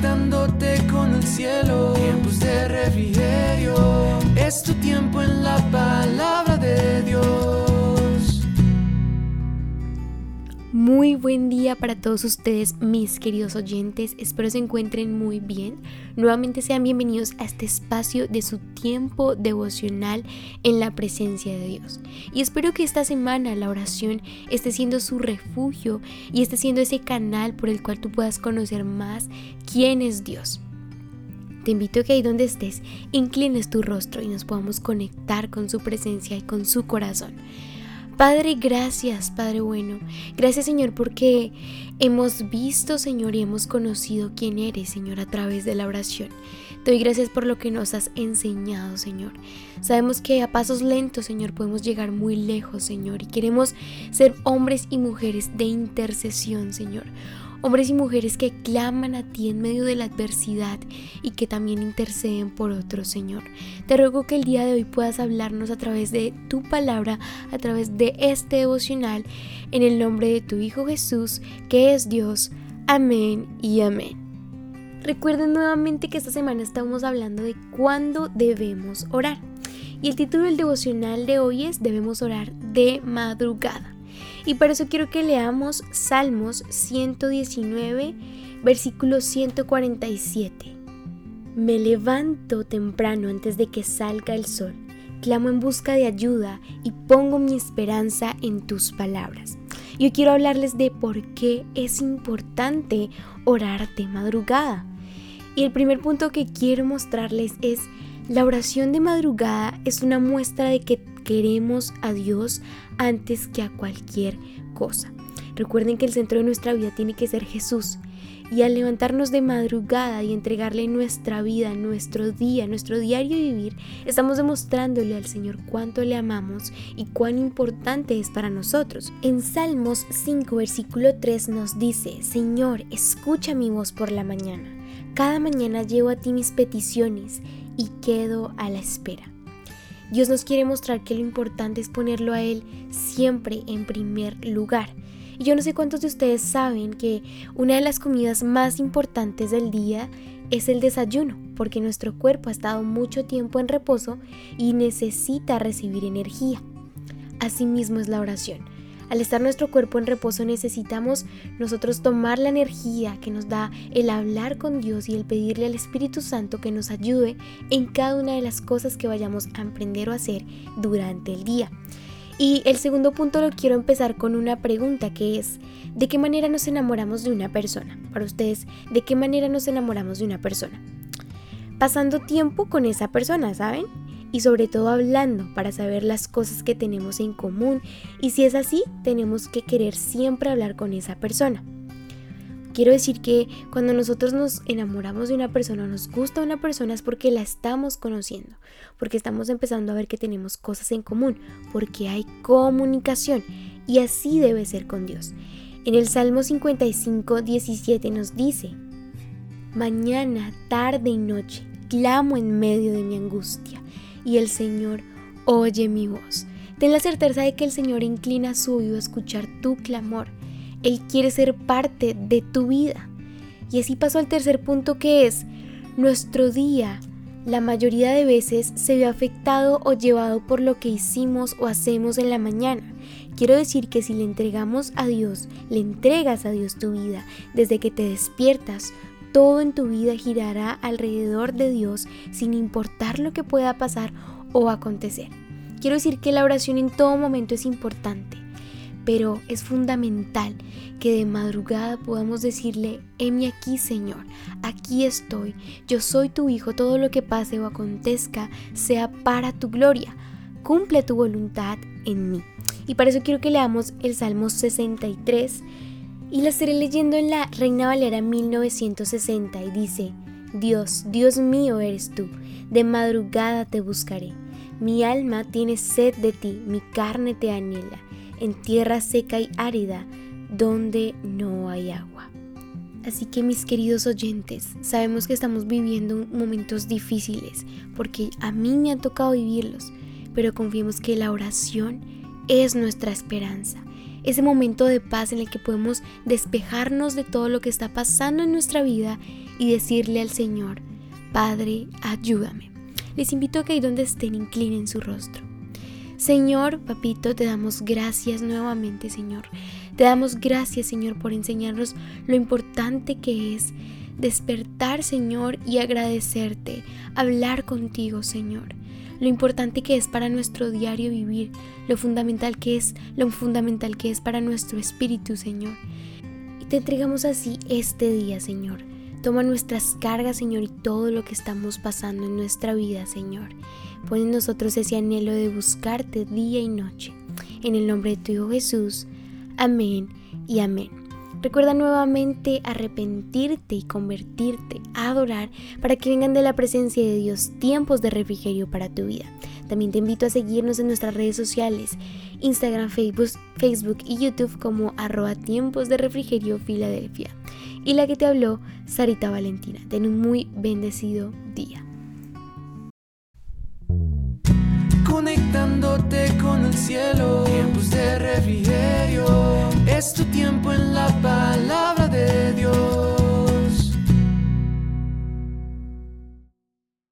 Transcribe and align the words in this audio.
conectándote 0.00 0.86
con 0.90 1.14
el 1.14 1.22
cielo. 1.22 1.92
Tiempos 1.92 2.40
de 2.40 2.68
refrigerio, 2.68 4.18
es 4.34 4.62
tu 4.62 4.72
tiempo 4.74 5.20
en 5.20 5.44
la 5.44 5.58
palabra 5.70 6.49
Muy 10.72 11.16
buen 11.16 11.48
día 11.48 11.74
para 11.74 11.96
todos 11.96 12.22
ustedes, 12.22 12.76
mis 12.80 13.18
queridos 13.18 13.56
oyentes. 13.56 14.14
Espero 14.18 14.48
se 14.50 14.58
encuentren 14.58 15.18
muy 15.18 15.40
bien. 15.40 15.78
Nuevamente 16.14 16.62
sean 16.62 16.84
bienvenidos 16.84 17.32
a 17.38 17.44
este 17.44 17.66
espacio 17.66 18.28
de 18.28 18.40
su 18.40 18.58
tiempo 18.58 19.34
devocional 19.34 20.22
en 20.62 20.78
la 20.78 20.92
presencia 20.92 21.58
de 21.58 21.66
Dios. 21.66 21.98
Y 22.32 22.40
espero 22.40 22.72
que 22.72 22.84
esta 22.84 23.04
semana 23.04 23.56
la 23.56 23.68
oración 23.68 24.22
esté 24.48 24.70
siendo 24.70 25.00
su 25.00 25.18
refugio 25.18 26.00
y 26.32 26.40
esté 26.40 26.56
siendo 26.56 26.80
ese 26.80 27.00
canal 27.00 27.52
por 27.52 27.68
el 27.68 27.82
cual 27.82 27.98
tú 27.98 28.12
puedas 28.12 28.38
conocer 28.38 28.84
más 28.84 29.28
quién 29.72 30.02
es 30.02 30.22
Dios. 30.22 30.60
Te 31.64 31.72
invito 31.72 31.98
a 31.98 32.04
que 32.04 32.12
ahí 32.12 32.22
donde 32.22 32.44
estés, 32.44 32.80
inclines 33.10 33.70
tu 33.70 33.82
rostro 33.82 34.22
y 34.22 34.28
nos 34.28 34.44
podamos 34.44 34.78
conectar 34.78 35.50
con 35.50 35.68
su 35.68 35.80
presencia 35.80 36.36
y 36.36 36.42
con 36.42 36.64
su 36.64 36.86
corazón. 36.86 37.32
Padre, 38.20 38.56
gracias, 38.56 39.30
Padre 39.30 39.62
bueno. 39.62 39.98
Gracias, 40.36 40.66
Señor, 40.66 40.92
porque 40.92 41.52
hemos 42.00 42.50
visto, 42.50 42.98
Señor, 42.98 43.34
y 43.34 43.40
hemos 43.40 43.66
conocido 43.66 44.32
quién 44.36 44.58
eres, 44.58 44.90
Señor, 44.90 45.20
a 45.20 45.24
través 45.24 45.64
de 45.64 45.74
la 45.74 45.86
oración. 45.86 46.28
Te 46.84 46.90
doy 46.90 47.00
gracias 47.00 47.30
por 47.30 47.46
lo 47.46 47.56
que 47.56 47.70
nos 47.70 47.94
has 47.94 48.10
enseñado, 48.16 48.98
Señor. 48.98 49.32
Sabemos 49.80 50.20
que 50.20 50.42
a 50.42 50.52
pasos 50.52 50.82
lentos, 50.82 51.24
Señor, 51.24 51.54
podemos 51.54 51.80
llegar 51.80 52.12
muy 52.12 52.36
lejos, 52.36 52.82
Señor, 52.82 53.22
y 53.22 53.26
queremos 53.26 53.74
ser 54.10 54.34
hombres 54.42 54.86
y 54.90 54.98
mujeres 54.98 55.56
de 55.56 55.64
intercesión, 55.64 56.74
Señor 56.74 57.06
hombres 57.62 57.90
y 57.90 57.94
mujeres 57.94 58.36
que 58.36 58.50
claman 58.62 59.14
a 59.14 59.22
ti 59.22 59.50
en 59.50 59.60
medio 59.60 59.84
de 59.84 59.96
la 59.96 60.04
adversidad 60.06 60.78
y 61.22 61.32
que 61.32 61.46
también 61.46 61.82
interceden 61.82 62.50
por 62.50 62.70
otros, 62.70 63.08
Señor. 63.08 63.44
Te 63.86 63.96
ruego 63.96 64.26
que 64.26 64.36
el 64.36 64.44
día 64.44 64.64
de 64.64 64.72
hoy 64.72 64.84
puedas 64.84 65.20
hablarnos 65.20 65.70
a 65.70 65.76
través 65.76 66.10
de 66.10 66.32
tu 66.48 66.62
palabra, 66.62 67.18
a 67.52 67.58
través 67.58 67.96
de 67.96 68.14
este 68.18 68.56
devocional, 68.56 69.24
en 69.72 69.82
el 69.82 69.98
nombre 69.98 70.28
de 70.32 70.40
tu 70.40 70.56
Hijo 70.56 70.86
Jesús, 70.86 71.42
que 71.68 71.94
es 71.94 72.08
Dios. 72.08 72.50
Amén 72.86 73.46
y 73.60 73.82
amén. 73.82 74.18
Recuerden 75.02 75.52
nuevamente 75.52 76.08
que 76.08 76.18
esta 76.18 76.30
semana 76.30 76.62
estamos 76.62 77.04
hablando 77.04 77.42
de 77.42 77.54
cuándo 77.76 78.28
debemos 78.34 79.06
orar. 79.10 79.38
Y 80.02 80.08
el 80.08 80.16
título 80.16 80.44
del 80.44 80.56
devocional 80.56 81.26
de 81.26 81.38
hoy 81.38 81.64
es 81.64 81.82
Debemos 81.82 82.22
orar 82.22 82.52
de 82.52 83.00
madrugada. 83.04 83.99
Y 84.46 84.54
por 84.54 84.70
eso 84.70 84.86
quiero 84.88 85.10
que 85.10 85.22
leamos 85.22 85.84
Salmos 85.90 86.64
119, 86.68 88.14
versículo 88.62 89.20
147. 89.20 90.76
Me 91.56 91.78
levanto 91.78 92.64
temprano 92.64 93.28
antes 93.28 93.56
de 93.56 93.66
que 93.66 93.82
salga 93.82 94.34
el 94.34 94.46
sol, 94.46 94.74
clamo 95.20 95.48
en 95.48 95.60
busca 95.60 95.92
de 95.92 96.06
ayuda 96.06 96.60
y 96.84 96.92
pongo 96.92 97.38
mi 97.38 97.54
esperanza 97.54 98.36
en 98.40 98.62
tus 98.62 98.92
palabras. 98.92 99.58
Yo 99.98 100.10
quiero 100.12 100.32
hablarles 100.32 100.78
de 100.78 100.90
por 100.90 101.22
qué 101.34 101.66
es 101.74 102.00
importante 102.00 103.10
orar 103.44 103.94
de 103.94 104.06
madrugada. 104.06 104.86
Y 105.54 105.64
el 105.64 105.72
primer 105.72 106.00
punto 106.00 106.30
que 106.30 106.46
quiero 106.46 106.86
mostrarles 106.86 107.54
es 107.60 107.80
la 108.30 108.44
oración 108.44 108.92
de 108.92 109.00
madrugada 109.00 109.80
es 109.84 110.02
una 110.02 110.20
muestra 110.20 110.66
de 110.66 110.80
que 110.80 110.96
queremos 111.24 111.92
a 112.02 112.12
Dios 112.12 112.62
antes 112.98 113.48
que 113.48 113.62
a 113.62 113.70
cualquier 113.70 114.38
cosa. 114.74 115.12
Recuerden 115.54 115.98
que 115.98 116.06
el 116.06 116.12
centro 116.12 116.38
de 116.38 116.44
nuestra 116.44 116.72
vida 116.72 116.90
tiene 116.94 117.14
que 117.14 117.26
ser 117.26 117.44
Jesús. 117.44 117.98
Y 118.50 118.62
al 118.62 118.74
levantarnos 118.74 119.30
de 119.30 119.42
madrugada 119.42 120.24
y 120.24 120.32
entregarle 120.32 120.88
nuestra 120.88 121.40
vida, 121.40 121.72
nuestro 121.74 122.32
día, 122.32 122.66
nuestro 122.66 122.98
diario 122.98 123.36
vivir, 123.36 123.76
estamos 124.06 124.38
demostrándole 124.38 125.16
al 125.16 125.26
Señor 125.26 125.58
cuánto 125.66 126.02
le 126.02 126.16
amamos 126.16 126.72
y 126.96 127.06
cuán 127.06 127.38
importante 127.38 128.18
es 128.18 128.28
para 128.30 128.50
nosotros. 128.50 129.12
En 129.22 129.40
Salmos 129.40 130.04
5, 130.10 130.56
versículo 130.56 131.14
3 131.20 131.48
nos 131.50 131.78
dice, 131.78 132.22
Señor, 132.22 132.84
escucha 132.90 133.54
mi 133.54 133.70
voz 133.70 133.92
por 133.92 134.10
la 134.10 134.24
mañana. 134.24 134.68
Cada 135.14 135.38
mañana 135.38 135.82
llevo 135.84 136.08
a 136.08 136.16
ti 136.16 136.32
mis 136.32 136.50
peticiones 136.50 137.42
y 137.76 137.88
quedo 138.00 138.52
a 138.56 138.68
la 138.68 138.80
espera. 138.80 139.30
Dios 140.10 140.28
nos 140.28 140.44
quiere 140.44 140.64
mostrar 140.64 141.04
que 141.04 141.14
lo 141.14 141.20
importante 141.20 141.80
es 141.80 141.88
ponerlo 141.88 142.32
a 142.32 142.42
Él 142.42 142.64
siempre 142.90 143.62
en 143.66 143.86
primer 143.86 144.44
lugar. 144.44 144.90
Y 145.38 145.44
yo 145.44 145.54
no 145.54 145.62
sé 145.62 145.72
cuántos 145.72 146.00
de 146.00 146.08
ustedes 146.08 146.42
saben 146.42 146.94
que 146.94 147.22
una 147.54 147.76
de 147.76 147.80
las 147.80 147.98
comidas 147.98 148.42
más 148.42 148.78
importantes 148.78 149.50
del 149.50 149.70
día 149.70 150.10
es 150.50 150.68
el 150.68 150.80
desayuno, 150.80 151.36
porque 151.56 151.80
nuestro 151.80 152.18
cuerpo 152.18 152.48
ha 152.48 152.52
estado 152.52 152.82
mucho 152.82 153.24
tiempo 153.24 153.60
en 153.60 153.68
reposo 153.68 154.18
y 154.58 154.72
necesita 154.72 155.58
recibir 155.58 156.04
energía. 156.04 156.60
Asimismo 157.38 158.00
es 158.00 158.08
la 158.08 158.20
oración. 158.20 158.58
Al 159.10 159.20
estar 159.20 159.40
nuestro 159.40 159.68
cuerpo 159.72 159.98
en 159.98 160.06
reposo 160.06 160.44
necesitamos 160.44 161.26
nosotros 161.58 162.00
tomar 162.00 162.38
la 162.38 162.48
energía 162.48 163.18
que 163.20 163.32
nos 163.32 163.48
da 163.48 163.72
el 163.90 164.08
hablar 164.08 164.56
con 164.56 164.80
Dios 164.80 165.08
y 165.08 165.16
el 165.16 165.24
pedirle 165.24 165.66
al 165.66 165.74
Espíritu 165.74 166.20
Santo 166.20 166.60
que 166.60 166.70
nos 166.70 166.92
ayude 166.92 167.36
en 167.70 167.86
cada 167.86 168.14
una 168.14 168.34
de 168.34 168.40
las 168.40 168.60
cosas 168.60 168.96
que 168.96 169.08
vayamos 169.08 169.48
a 169.54 169.62
emprender 169.62 170.08
o 170.08 170.12
hacer 170.12 170.44
durante 170.76 171.34
el 171.34 171.42
día. 171.42 171.72
Y 172.38 172.62
el 172.64 172.76
segundo 172.76 173.10
punto 173.10 173.40
lo 173.40 173.50
quiero 173.50 173.74
empezar 173.74 174.16
con 174.16 174.36
una 174.36 174.62
pregunta 174.62 175.12
que 175.12 175.40
es, 175.40 175.58
¿de 175.94 176.06
qué 176.06 176.16
manera 176.16 176.48
nos 176.48 176.68
enamoramos 176.68 177.24
de 177.24 177.32
una 177.32 177.50
persona? 177.50 177.98
Para 178.12 178.24
ustedes, 178.24 178.66
¿de 178.92 179.02
qué 179.02 179.16
manera 179.16 179.48
nos 179.48 179.66
enamoramos 179.66 180.20
de 180.20 180.24
una 180.24 180.38
persona? 180.38 180.80
Pasando 181.80 182.20
tiempo 182.20 182.66
con 182.66 182.86
esa 182.86 183.08
persona, 183.08 183.54
¿saben? 183.54 183.86
Y 184.32 184.40
sobre 184.40 184.68
todo 184.68 184.88
hablando 184.88 185.46
para 185.54 185.72
saber 185.72 186.02
las 186.02 186.28
cosas 186.28 186.62
que 186.62 186.74
tenemos 186.74 187.20
en 187.20 187.32
común 187.32 187.82
y 188.20 188.30
si 188.30 188.44
es 188.44 188.54
así, 188.54 188.84
tenemos 189.02 189.48
que 189.48 189.62
querer 189.62 189.94
siempre 189.94 190.50
hablar 190.50 190.76
con 190.76 190.92
esa 190.92 191.16
persona. 191.16 191.62
Quiero 192.72 192.92
decir 192.92 193.20
que 193.20 193.48
cuando 193.72 193.92
nosotros 193.92 194.32
nos 194.32 194.62
enamoramos 194.64 195.28
de 195.28 195.34
una 195.34 195.52
persona, 195.52 195.88
nos 195.88 196.08
gusta 196.08 196.40
una 196.40 196.60
persona 196.60 196.94
es 196.94 197.02
porque 197.02 197.32
la 197.32 197.42
estamos 197.42 197.96
conociendo, 197.96 198.56
porque 198.96 199.16
estamos 199.16 199.48
empezando 199.48 199.90
a 199.90 199.96
ver 199.96 200.06
que 200.06 200.16
tenemos 200.16 200.56
cosas 200.56 200.92
en 200.92 201.02
común, 201.02 201.36
porque 201.72 202.08
hay 202.08 202.24
comunicación 202.42 203.42
y 203.88 203.98
así 203.98 204.38
debe 204.38 204.64
ser 204.66 204.86
con 204.86 205.04
Dios. 205.04 205.32
En 205.84 205.94
el 205.96 206.06
Salmo 206.06 206.44
55, 206.44 207.42
17 207.42 208.10
nos 208.10 208.36
dice, 208.36 208.70
Mañana, 209.74 210.52
tarde 210.68 211.10
y 211.10 211.16
noche, 211.16 211.66
clamo 211.88 212.36
en 212.36 212.60
medio 212.60 212.92
de 212.92 213.02
mi 213.02 213.16
angustia 213.16 213.80
y 214.24 214.38
el 214.38 214.48
Señor 214.48 215.02
oye 215.44 215.88
mi 215.88 216.08
voz. 216.08 216.46
Ten 216.78 216.92
la 216.92 217.00
certeza 217.00 217.42
de 217.42 217.54
que 217.54 217.64
el 217.64 217.72
Señor 217.72 218.02
inclina 218.02 218.54
su 218.54 218.76
oído 218.76 218.96
a 218.96 219.00
escuchar 219.00 219.46
tu 219.60 219.76
clamor. 219.76 220.28
Él 220.82 221.00
quiere 221.10 221.30
ser 221.30 221.54
parte 221.54 222.14
de 222.14 222.40
tu 222.40 222.68
vida. 222.68 223.08
Y 223.70 223.80
así 223.80 223.96
paso 223.96 224.18
al 224.18 224.28
tercer 224.28 224.62
punto 224.62 224.98
que 224.98 225.26
es, 225.26 225.44
nuestro 225.96 226.50
día 226.50 227.00
la 227.46 227.60
mayoría 227.60 228.12
de 228.12 228.26
veces 228.26 228.72
se 228.74 228.96
ve 228.96 229.06
afectado 229.06 229.80
o 229.84 229.94
llevado 229.94 230.46
por 230.46 230.60
lo 230.60 230.78
que 230.78 230.90
hicimos 230.90 231.56
o 231.58 231.66
hacemos 231.66 232.18
en 232.18 232.28
la 232.28 232.38
mañana. 232.38 232.82
Quiero 233.34 233.56
decir 233.56 233.88
que 233.88 234.02
si 234.02 234.12
le 234.12 234.24
entregamos 234.24 234.92
a 234.94 235.06
Dios, 235.06 235.48
le 235.70 235.78
entregas 235.78 236.44
a 236.44 236.50
Dios 236.50 236.76
tu 236.78 236.92
vida 236.92 237.24
desde 237.54 237.78
que 237.78 237.90
te 237.90 238.02
despiertas, 238.02 238.92
todo 239.32 239.60
en 239.60 239.72
tu 239.72 239.86
vida 239.86 240.16
girará 240.16 240.72
alrededor 240.72 241.54
de 241.54 241.70
Dios 241.70 242.06
sin 242.32 242.54
importar 242.54 243.18
lo 243.18 243.32
que 243.32 243.44
pueda 243.44 243.78
pasar 243.78 244.12
o 244.52 244.70
acontecer. 244.70 245.28
Quiero 245.80 245.96
decir 245.96 246.18
que 246.20 246.32
la 246.32 246.44
oración 246.44 246.78
en 246.78 246.90
todo 246.90 247.16
momento 247.16 247.54
es 247.54 247.64
importante, 247.64 248.36
pero 249.04 249.40
es 249.48 249.62
fundamental 249.62 250.54
que 250.98 251.16
de 251.16 251.24
madrugada 251.24 251.96
podamos 251.96 252.42
decirle, 252.42 253.00
heme 253.18 253.46
aquí 253.46 253.78
Señor, 253.78 254.26
aquí 254.62 255.06
estoy, 255.06 255.54
yo 255.88 256.00
soy 256.00 256.28
tu 256.28 256.50
Hijo, 256.50 256.74
todo 256.74 256.98
lo 256.98 257.10
que 257.10 257.22
pase 257.22 257.58
o 257.58 257.66
acontezca 257.66 258.50
sea 258.74 259.10
para 259.10 259.52
tu 259.52 259.70
gloria, 259.70 260.14
cumple 260.62 261.02
tu 261.02 261.16
voluntad 261.16 261.78
en 262.04 262.30
mí. 262.30 262.42
Y 262.86 262.94
para 262.94 263.10
eso 263.10 263.20
quiero 263.22 263.40
que 263.40 263.50
leamos 263.50 263.94
el 264.02 264.14
Salmo 264.14 264.50
63, 264.50 265.62
y 266.30 266.42
la 266.42 266.50
estaré 266.50 266.74
leyendo 266.74 267.16
en 267.16 267.30
la 267.30 267.46
Reina 267.46 267.88
Valera 267.88 268.22
1960 268.22 269.62
y 269.64 269.70
dice, 269.72 270.12
Dios, 270.54 271.04
Dios 271.08 271.38
mío 271.38 271.80
eres 271.80 272.10
tú, 272.10 272.28
de 272.70 272.84
madrugada 272.84 273.64
te 273.64 273.80
buscaré. 273.80 274.32
Mi 274.80 275.02
alma 275.02 275.44
tiene 275.44 275.76
sed 275.76 276.14
de 276.16 276.32
ti, 276.32 276.62
mi 276.66 276.80
carne 276.80 277.34
te 277.34 277.50
anhela, 277.50 278.00
en 278.38 278.54
tierra 278.54 279.00
seca 279.00 279.40
y 279.40 279.50
árida, 279.56 280.06
donde 280.56 281.14
no 281.24 281.68
hay 281.68 281.90
agua. 281.90 282.30
Así 283.04 283.26
que 283.26 283.42
mis 283.42 283.64
queridos 283.64 284.06
oyentes, 284.06 284.68
sabemos 284.82 285.26
que 285.26 285.34
estamos 285.34 285.66
viviendo 285.66 286.26
momentos 286.32 286.86
difíciles, 286.86 287.66
porque 287.96 288.30
a 288.40 288.52
mí 288.52 288.76
me 288.76 288.92
han 288.92 289.00
tocado 289.00 289.32
vivirlos, 289.32 289.92
pero 290.34 290.54
confiemos 290.54 291.00
que 291.00 291.16
la 291.16 291.32
oración 291.32 292.00
es 292.46 292.74
nuestra 292.74 293.10
esperanza 293.10 293.82
ese 294.24 294.42
momento 294.42 294.84
de 294.84 295.00
paz 295.00 295.32
en 295.32 295.38
el 295.38 295.50
que 295.50 295.58
podemos 295.58 296.02
despejarnos 296.24 297.14
de 297.14 297.24
todo 297.24 297.48
lo 297.48 297.60
que 297.60 297.68
está 297.68 297.88
pasando 297.88 298.42
en 298.42 298.52
nuestra 298.52 298.82
vida 298.82 299.18
y 299.58 299.72
decirle 299.72 300.20
al 300.20 300.30
Señor, 300.30 300.80
Padre, 301.32 301.86
ayúdame. 302.02 302.70
Les 303.16 303.32
invito 303.32 303.58
a 303.58 303.64
que 303.64 303.74
ahí 303.74 303.80
donde 303.80 304.02
estén 304.02 304.34
inclinen 304.34 304.88
su 304.88 305.00
rostro. 305.00 305.42
Señor, 306.16 306.80
papito, 306.80 307.34
te 307.34 307.46
damos 307.46 307.82
gracias 307.82 308.42
nuevamente, 308.42 309.08
Señor. 309.08 309.48
Te 309.96 310.04
damos 310.04 310.36
gracias, 310.36 310.86
Señor, 310.86 311.18
por 311.18 311.32
enseñarnos 311.32 311.94
lo 312.26 312.34
importante 312.34 313.16
que 313.16 313.54
es 313.54 313.72
despertar, 314.18 315.02
Señor, 315.02 315.58
y 315.66 315.78
agradecerte, 315.78 316.84
hablar 317.14 317.64
contigo, 317.64 318.22
Señor. 318.22 318.74
Lo 319.20 319.28
importante 319.28 319.82
que 319.82 319.96
es 319.96 320.08
para 320.08 320.28
nuestro 320.28 320.70
diario 320.70 321.10
vivir, 321.10 321.52
lo 321.88 321.96
fundamental 321.96 322.56
que 322.58 322.76
es, 322.76 322.94
lo 323.16 323.30
fundamental 323.30 323.96
que 323.96 324.10
es 324.10 324.20
para 324.20 324.40
nuestro 324.40 324.78
espíritu, 324.78 325.36
Señor. 325.36 325.74
Y 326.60 326.64
te 326.64 326.78
entregamos 326.78 327.24
así 327.24 327.58
este 327.68 328.10
día, 328.10 328.40
Señor. 328.40 328.82
Toma 329.22 329.42
nuestras 329.42 329.96
cargas, 330.00 330.38
Señor, 330.38 330.62
y 330.62 330.68
todo 330.68 331.10
lo 331.10 331.24
que 331.24 331.34
estamos 331.34 331.78
pasando 331.78 332.24
en 332.24 332.36
nuestra 332.36 332.74
vida, 332.74 333.04
Señor. 333.04 333.50
Pon 334.08 334.18
en 334.18 334.30
nosotros 334.30 334.76
ese 334.76 334.96
anhelo 334.96 335.32
de 335.32 335.48
buscarte 335.50 336.24
día 336.24 336.60
y 336.60 336.68
noche. 336.68 337.12
En 337.62 337.74
el 337.74 337.86
nombre 337.86 338.16
de 338.16 338.16
tu 338.16 338.32
Hijo 338.32 338.50
Jesús. 338.50 339.06
Amén 339.58 340.08
y 340.46 340.60
amén. 340.60 340.99
Recuerda 341.42 341.72
nuevamente 341.72 342.60
arrepentirte 342.64 343.74
y 343.74 343.82
convertirte, 343.82 344.82
a 344.94 345.10
adorar, 345.10 345.50
para 345.80 345.96
que 345.96 346.10
vengan 346.10 346.34
de 346.34 346.42
la 346.42 346.52
presencia 346.52 347.02
de 347.02 347.16
Dios 347.16 347.52
tiempos 347.58 348.02
de 348.02 348.10
refrigerio 348.10 348.70
para 348.70 348.90
tu 348.90 349.06
vida. 349.06 349.24
También 349.66 349.90
te 349.90 349.98
invito 349.98 350.26
a 350.26 350.30
seguirnos 350.30 350.78
en 350.80 350.88
nuestras 350.88 351.14
redes 351.14 351.36
sociales, 351.36 351.96
Instagram, 352.40 352.90
Facebook, 352.90 353.30
Facebook 353.56 353.98
y 354.04 354.18
YouTube 354.18 354.58
como 354.58 354.92
arroba 354.98 355.34
tiempos 355.34 355.88
de 355.88 355.96
refrigerio 355.96 356.58
Filadelfia. 356.58 357.30
Y 357.84 357.94
la 357.94 358.06
que 358.06 358.16
te 358.16 358.26
habló, 358.26 358.60
Sarita 358.86 359.30
Valentina. 359.30 359.80
Ten 359.88 360.06
un 360.06 360.20
muy 360.20 360.48
bendecido 360.54 361.32
día. 361.54 361.82
Conectándote 365.08 366.36
con 366.42 366.66
el 366.66 366.74
cielo, 366.74 367.44
tiempos 367.44 367.90
de 367.90 368.18
refrigerio 368.18 369.39
es 370.00 370.14
tu 370.14 370.24
tiempo 370.24 370.72
en 370.72 370.94
la 370.94 371.08
palabra 371.20 371.99